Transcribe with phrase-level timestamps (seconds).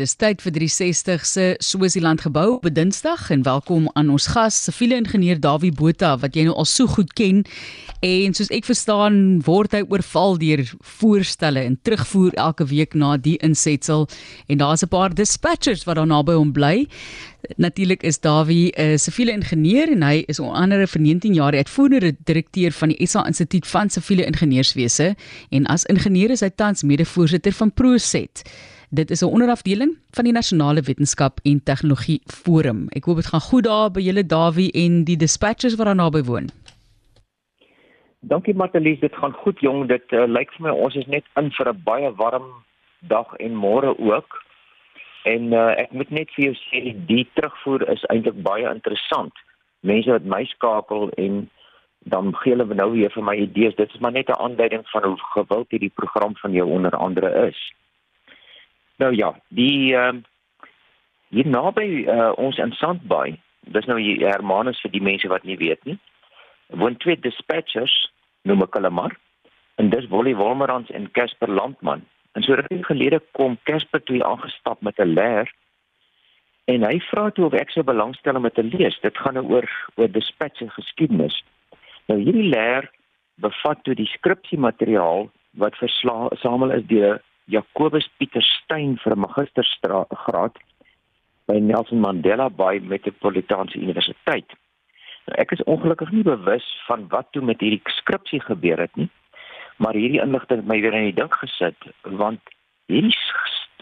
[0.00, 4.96] dis tyd vir 360 se Swaziland gebou op Dinsdag en welkom aan ons gas, siviele
[4.96, 7.42] ingenieur Dawie Botha wat jy nou al so goed ken.
[8.06, 10.62] En soos ek verstaan, word hy oorval deur
[10.96, 14.06] voorstelle en terugvoer elke week na die insetsel
[14.48, 16.88] en daar's 'n paar dispatchers wat daar naby hom bly.
[17.56, 22.16] Natuurlik is Dawie 'n siviele ingenieur en hy is onder andere vir 19 jaar uitvoerende
[22.24, 25.14] direkteur van die SA Instituut van Siviele Ingenieurswese
[25.50, 28.42] en as ingenieur is hy tans mede-voorsitter van ProSet.
[28.92, 32.88] Dit is 'n onderafdeling van die Nasionale Wetenskap en Tegnologie Forum.
[32.88, 36.22] Ek hoop dit gaan goed daar by julle Dawie en die dispatchers wat daar naby
[36.22, 36.50] woon.
[38.20, 39.88] Dankie Matelies, dit gaan goed jong.
[39.88, 42.50] Dit uh, lyk vir my ons is net in vir 'n baie warm
[42.98, 44.42] dag en môre ook.
[45.22, 49.32] En uh, ek moet net vir jou sê die terugvoer is eintlik baie interessant.
[49.80, 51.50] Mense wat my skakel en
[51.98, 53.74] dan gee hulle nou weer vir my idees.
[53.74, 57.46] Dit is maar net 'n aanduiding van hoe gewild hierdie program van jou onder andere
[57.46, 57.72] is.
[59.00, 60.22] Nou ja, die ehm uh,
[61.30, 63.38] hier naby uh, ons in Sandbaai,
[63.76, 65.94] dis nou hier Hermanus vir die mense wat nie weet nie.
[66.74, 67.94] Woon twee dispatchers,
[68.42, 69.14] noem ek hulle maar.
[69.78, 72.02] En dis Wolly Wolmerans en Casper Landman.
[72.34, 75.48] En so rukkie gelede kom Casper toe aangestap met 'n leer
[76.64, 79.00] en hy vra toe of ek sou belangstel om dit te lees.
[79.00, 81.42] Dit gaan nou oor oor dispatch en geskiedenis.
[82.06, 82.90] Nou hierdie leer
[83.40, 85.30] bevat toe die skripsiemateriaal
[85.62, 90.58] wat versamel is deur Jacobus Pieter Steyn vir 'n magistergraad
[91.46, 94.46] by Nelson Mandela Bay Metropolitaanse Universiteit.
[95.26, 99.10] Nou ek is ongelukkig nie bewus van wat toe met hierdie skripsie gebeur het nie.
[99.76, 102.40] Maar hierdie inligting het my weer in die dink gesit want
[102.86, 103.16] hierdie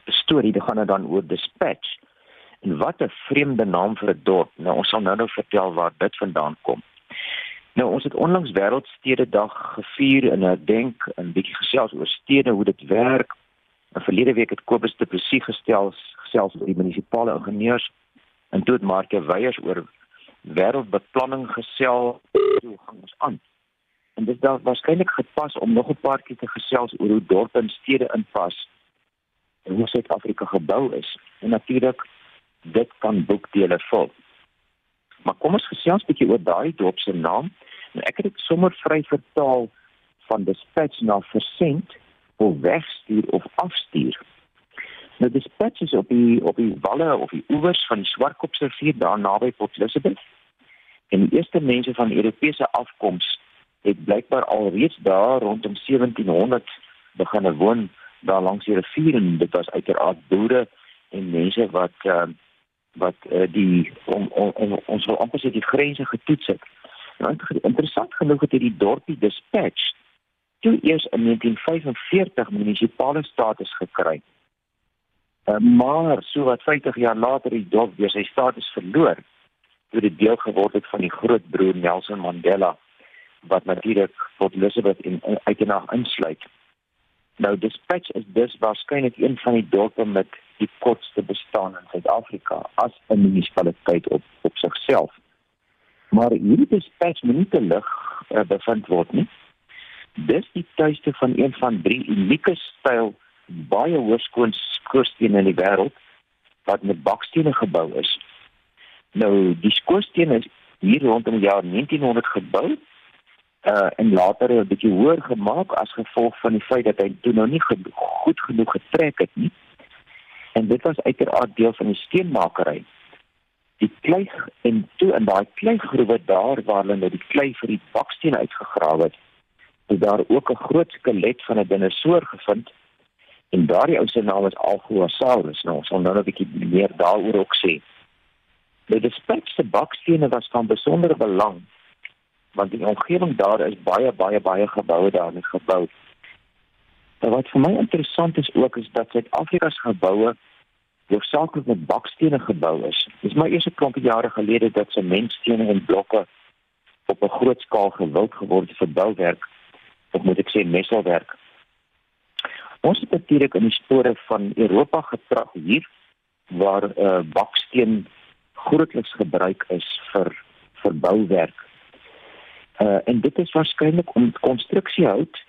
[0.05, 1.97] storie dit gaan nou dan oor dispatch.
[2.61, 4.51] En wat 'n vreemde naam vir 'n dorp.
[4.57, 6.83] Nou ons sal nou nou vertel waar dit vandaan kom.
[7.73, 12.51] Nou ons het onlangs wêreldstede dag gevier en ek dink 'n bietjie gesels oor stede
[12.51, 13.37] hoe dit werk.
[13.93, 17.91] En verlede week het Kobus te presie gestel gesels oor die munisipale ingenieurs
[18.49, 19.85] en toe het Marke Weyers oor
[20.41, 22.21] wêreldbeplanning gesel.
[22.33, 23.41] Hoe gaan ons aan?
[24.15, 27.59] En dit dalk waarskynlik gepas om nog 'n paar keer te gesels oor hoe dorpe
[27.59, 28.69] en stede inpas
[29.63, 31.19] en hoe Suid-Afrika gebou is.
[31.39, 32.07] En natuurlik
[32.63, 34.13] dit kan boekdele vul.
[35.23, 37.53] Maar kom ons gesels 'n bietjie oor daai dorp se naam.
[37.93, 39.71] En ek het dit sommer vry vertaal
[40.19, 41.97] van dispatch na versend
[42.39, 44.21] of wegstuur of afstuur.
[45.19, 49.19] Nou dispatch is op die op die walle of die oewers van die Swartkopsrivier daar
[49.19, 50.21] naby Port Elizabeth.
[51.09, 53.41] En die eerste mense van Europese afkoms
[53.83, 56.71] het blykbaar al reeds daar rondom 1700
[57.13, 57.89] begin woon
[58.21, 60.69] daar langs die rivier en dit was uiteraard boere
[61.09, 62.23] en mense wat uh,
[62.93, 66.63] wat uh, die om, om, om ons wil amper sê die grense getoets het.
[67.19, 69.95] Nou interessant genoeg het hierdie dorpie dispatch
[70.61, 74.21] toe eers in 1945 munisipale status gekry.
[75.45, 79.17] Uh, maar so wat 50 jaar later die dorp weer sy status verloor
[79.91, 82.77] toe dit deel geword het van die groot broer Nelson Mandela
[83.41, 86.45] wat natuurlik Port Elizabeth in uiteindelik insluit.
[87.37, 90.27] Nou Dispatch is dus waarskynlik een van die dorpe met
[90.57, 95.15] die kortste bestaan in Suid-Afrika as 'n munisipaliteit op op sigself.
[96.09, 97.87] Maar hierdie Dispatch moet nie te lig
[98.29, 99.29] uh, bevind word nie.
[100.27, 103.15] Dis die tuiste van een van drie unieke styl
[103.47, 105.95] baie hoërskoon skoorstene in die wêreld
[106.69, 108.11] wat met bakstene gebou is.
[109.13, 112.67] Nou die skoorstene is hier rondom die jaar 1900 gebou
[113.63, 117.33] uh en later 'n bietjie hoër gemaak as gevolg van die feit dat hy toe
[117.33, 117.63] nou nie
[117.95, 119.51] goed genoeg getrek het nie.
[120.53, 122.85] En dit was uiteraard deel van die steenmakery.
[123.79, 124.31] Die klei
[124.61, 129.03] en toe in daai kleigroewe daar waar hulle nou die klei vir die baksteen uitgegrawe
[129.03, 129.17] het,
[129.89, 132.73] is daar ook 'n groot skelet van 'n dinosoor gevind.
[133.49, 135.63] En daardie ou se naam is Algosaurus.
[135.63, 137.81] Nou, ons sal nou 'n bietjie meer daaroor ook sê.
[138.87, 141.61] Die dispatch bakstene was van besondere belang
[142.53, 145.87] want die omgewing daar is baie baie baie geboue daar net gebou.
[147.21, 150.37] Maar wat vir my interessant is ook is dat Suid-Afrika se geboue
[151.07, 153.09] hoofsaaklik met bakstene gebou is.
[153.21, 156.27] Dis maar eers 'n klompie jare gelede dat sementstene en blokke
[157.07, 159.49] op 'n groot skaal gewild geword het vir bouwerk
[160.13, 161.37] of moet ek sê messelwerk.
[162.87, 165.87] Ons het natuurlik in die spore van Europa getrag hier
[166.49, 168.07] waar uh, baksteen
[168.69, 170.33] grootliks gebruik is vir
[170.83, 171.67] vir bouwerk
[172.79, 175.45] Uh en dit is waarskynlik om konstruksiehout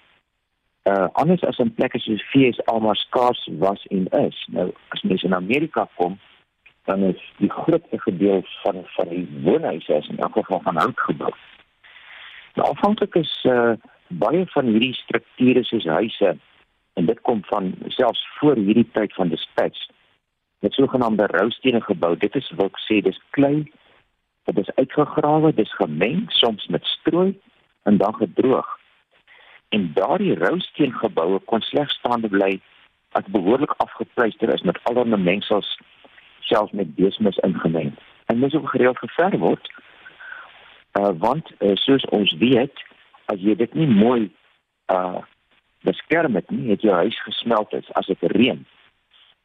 [0.83, 4.47] uh anders as in plekke soos VSA maar skaars was en is.
[4.51, 6.19] Nou as mense in Amerika kom,
[6.83, 10.99] dan is die grootste gedeelte van van die woonhuise is in elk geval van hout
[10.99, 11.33] gebou.
[12.53, 13.73] Nou afhanklik is uh
[14.09, 16.35] baie van hierdie strukture soos huise
[16.93, 19.87] en dit kom van selfs voor hierdie tyd van dispatch
[20.59, 22.17] met sogenaamde roustene gebou.
[22.17, 23.69] Dit is wat ek sê, dis klei
[24.49, 27.39] dit is uitgegrawe, dis gemeng soms met strooi
[27.83, 28.67] en dan gedroog.
[29.69, 32.57] En daardie rousteengebou kon slegs staande bly
[33.17, 35.77] as behoorlik afgepleister is met allerlei mengsels
[36.39, 37.93] selfs met besmis ingemeng.
[38.25, 39.71] En dis ook gereeld geverf word.
[40.99, 42.83] Uh want uh, soos ons weet,
[43.33, 44.29] as jy dit nie mooi
[44.93, 45.21] uh
[45.87, 48.65] beskerm het nie, het jou huis gesmelt as dit reën.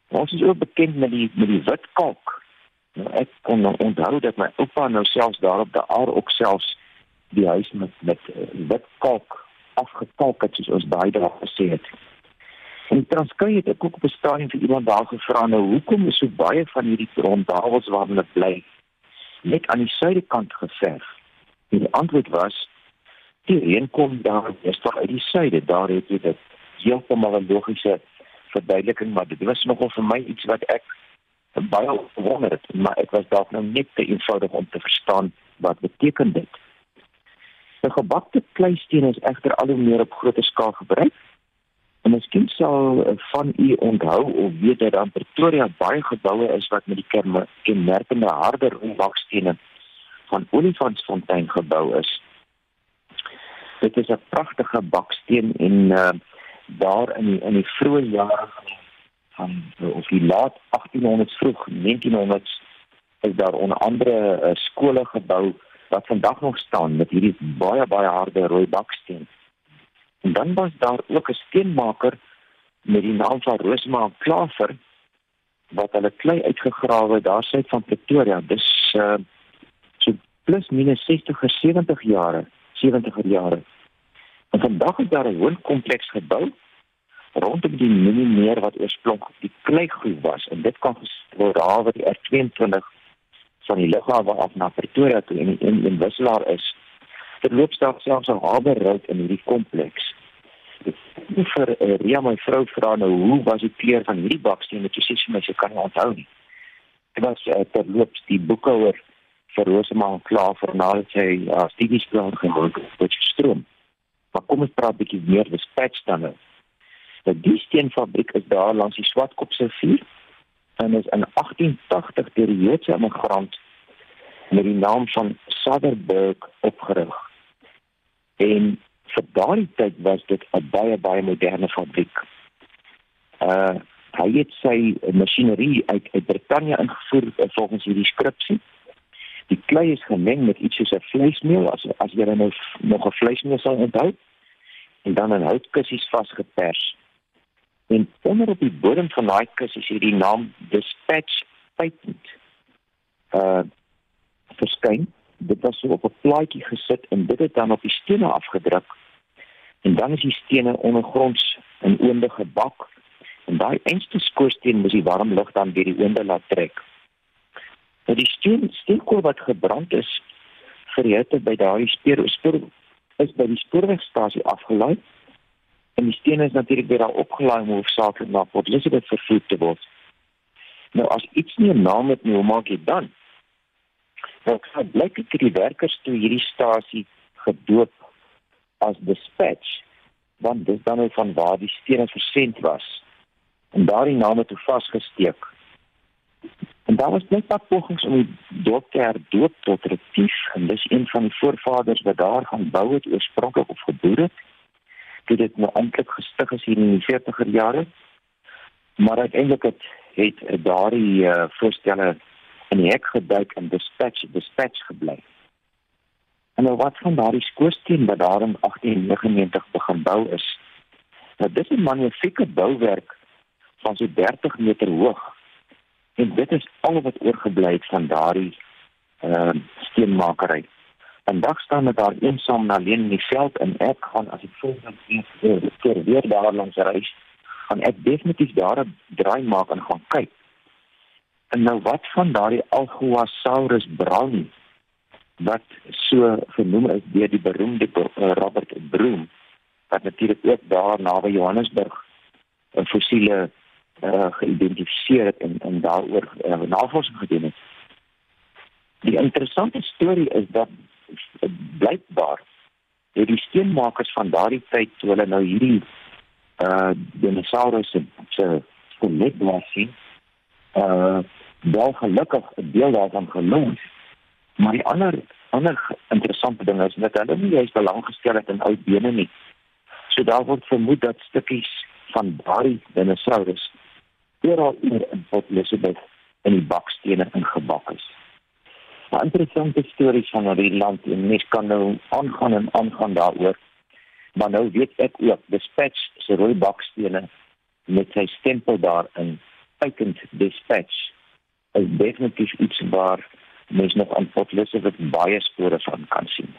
[0.08, 2.34] Ons is ook bekend met die met die wit kalk
[2.94, 6.30] Nou ek kon nou onthou dat my oupa nou selfs daar op die aar ook
[6.30, 6.76] selfs
[7.34, 9.40] die huis met met uh, wit kalk
[9.82, 11.88] afgekalk het soos ons daai dae gesê het.
[12.94, 16.18] En Transkei het ek ook op 'n stadium vir iemand daar gevra nou hoekom is
[16.18, 18.62] so baie van hierdie ronddawels waar hulle bly
[19.42, 21.08] net aan die suidekant geverf.
[21.68, 22.68] En die antwoord was
[23.44, 26.38] die reën kom daar is tog uit die suide daar het jy dit
[26.84, 28.00] heeltemal 'n logiese
[28.52, 30.82] verduideliking maar dit was nogal vir my iets wat ek
[31.62, 35.80] baie gewonder het, maar ek was dalk nou net te eenvoudig om te verstaan wat
[35.80, 36.48] beteken dit.
[37.82, 41.12] 'n Gebakte kleisteen is egter al hoe meer op groter skaal gebruik.
[42.02, 46.86] En miskien sal van u onthou of weet dat aan Pretoria baie geboue is wat
[46.86, 47.22] met die
[47.62, 49.56] kenmerkende harde bakstene
[50.26, 52.22] van Olifantsfontein gebou is.
[53.84, 56.08] Dit is 'n pragtige baksteen en uh,
[56.66, 58.72] daar in die, in die vroeë jare van
[59.36, 62.52] van of die laat 1800s vroeg 1900s
[63.20, 65.52] is daar onder andere uh, skole gebou
[65.88, 69.28] wat vandag nog staan met hierdie baie baie harde rooi baksteen.
[70.20, 72.18] En dan was daar ook 'n steenmaker
[72.82, 74.76] met die naam van Roosma Klaver
[75.68, 78.40] wat hulle klei uitgegrawe daar suid van Pretoria.
[78.40, 79.16] Dis uh
[79.96, 80.12] so
[80.44, 83.62] plus minus 60 of 70 jare, 70er jare.
[84.54, 86.52] En vandag is daar 'n woonkompleks gebou
[87.32, 90.96] rondom die mini meer wat oorspronklik die kleigroep was en dit kan
[91.36, 92.86] word daar waar die R22
[93.66, 96.76] van die lughawe af na Pretoria toe en in in Wisselaar is.
[97.40, 100.14] Dit loop stadig selfs 'n haberroute in hierdie kompleks.
[100.84, 100.96] Ek
[101.54, 104.94] vir uh, Ria my vrou vra nou hoe was die kleur van hierdie baksteen wat
[104.94, 106.28] jy sê sy mens kan onthou nie.
[107.12, 109.02] Dit was uh, terloops die boekhouer
[109.54, 113.66] vir Rosemaan klaar vir nadat sy uh, studies plan gemaak het met stroom.
[114.34, 115.46] Maar kom ons praat bietjie meer
[116.04, 116.34] dan nou.
[117.24, 120.02] Nou die steenfabriek is daar langs die Swartkop se vuur
[120.82, 123.58] en is in 1880 deur die Joodse immigrant
[124.50, 127.14] met die naam van Soderberg opgerig.
[128.36, 128.74] En
[129.14, 132.24] vir daardie tyd was dit 'n baie baie moderne fabriek.
[133.40, 133.74] Uh
[134.14, 138.60] hy het sy masjinerie uit uit Brittanje ingevoer uh, volgens hierdie skripsie.
[139.46, 143.18] Die klei is gemeng met iets soos 'n vleismeel as as jy nou nog 'n
[143.20, 144.14] vleismeel sal onthou
[145.02, 146.96] en dan in houtkussies vasgepers.
[147.86, 151.42] En onder op die bodem van daai kus is hierdie naam Dispatch
[151.74, 152.26] Patent.
[153.30, 153.62] Uh
[154.56, 155.12] verskyn.
[155.36, 158.96] Dit was so op 'n plaatjie gesit en dit het dan op die stene afgedruk.
[159.80, 162.88] En dan is die stene ondergronds in oonde gebak.
[163.44, 166.82] En daai einste skoorsteen moes die warm lug dan deur die oonde laat trek.
[168.06, 170.22] Nou die steen steenkool wat gebrand is
[170.94, 172.60] hitte by daai spoor spoor
[173.18, 174.96] is by die spoorwegstasie afgelaai
[175.94, 179.58] En die stene is natuurlik weer daar opgelaai om hoofsaaklik na Port Elizabeth vervoer te
[179.58, 179.88] word.
[180.92, 183.12] Nou as iets nie 'n naam het nie, hoe maak jy dan?
[184.44, 187.92] Nou ek blyk ek die werkers toe hierdie stasie gedoop
[188.78, 189.82] as dispatch
[190.36, 193.02] want dis dan nou van waar die stene versend was
[193.70, 195.53] en daardie name toe vasgesteek.
[196.84, 200.90] En daar was net 'n pogings om die dorp te herdoop tot Retief en dis
[200.90, 204.32] een van die voorvaders wat daar gaan bou het oorspronklik of geboer het
[205.24, 207.86] dit nou eintlik gestig is hier in die 40er jare.
[208.96, 209.82] Maar uiteindelik het
[210.14, 212.16] het daardie uh, voorstelle
[212.68, 215.18] in die hek geduik en dispatch dispatch gebly.
[216.54, 220.58] En nou wat van daardie skoorsteen wat daar in 1899 begin bou is?
[221.36, 223.16] Nou dit is 'n magnifieke bouwerk
[223.76, 225.33] van so 30 meter hoog.
[226.14, 228.56] En dit is al wat oorgebly het van daardie
[229.24, 230.64] uh, steenmakery.
[231.24, 234.58] Vandag staan dit daar eensaam en alleen in die veld en ek gaan as ek
[234.60, 237.14] volgende keer weer daar langs reis,
[237.66, 240.30] gaan ek definitief daar 'n draai maak en gaan kyk.
[241.48, 244.50] En nou wat van daardie Algoasaurus brown
[245.36, 249.28] wat so genoem is deur die beroemde uh, Robert Broom
[249.88, 252.04] wat natuurlik ook daar naby Johannesburg
[252.74, 253.50] 'n fossiele
[254.04, 257.54] uh, geïdentifiseer het en en daaroor uh, navorsing gedoen het.
[259.00, 260.68] Die interessante storie is dat
[261.78, 262.40] blykbaar
[263.12, 265.82] het die steenmakers van daardie tyd toe hulle nou hierdie
[266.64, 268.62] uh dinosourusse se
[268.94, 269.94] skelet was sien
[270.74, 271.18] uh
[271.60, 273.80] wel gelukkig 'n deel daarvan geloof.
[274.56, 275.14] Maar die ander
[275.50, 279.30] ander interessante ding is dat hulle nie eens belang gestel het in ou bene nie.
[280.08, 283.72] So daar word vermoed dat stukkies van daardie dinosourus
[284.44, 285.98] oral in Port Elizabeth
[286.42, 288.04] in die bakstene ingebak is.
[289.10, 293.58] 'n Interessante storie van hierdie land en mens kan nou aangaan en aangaan daaroor.
[294.34, 297.28] Maar nou weet ek ook, dispatch se rooi bakstene
[297.84, 299.38] met sy stempel daarin
[299.78, 300.96] uitend dispatch
[301.72, 303.26] is definitief iets waar
[303.68, 306.54] mens nog aan Port Elizabeth baie spore van kan sien.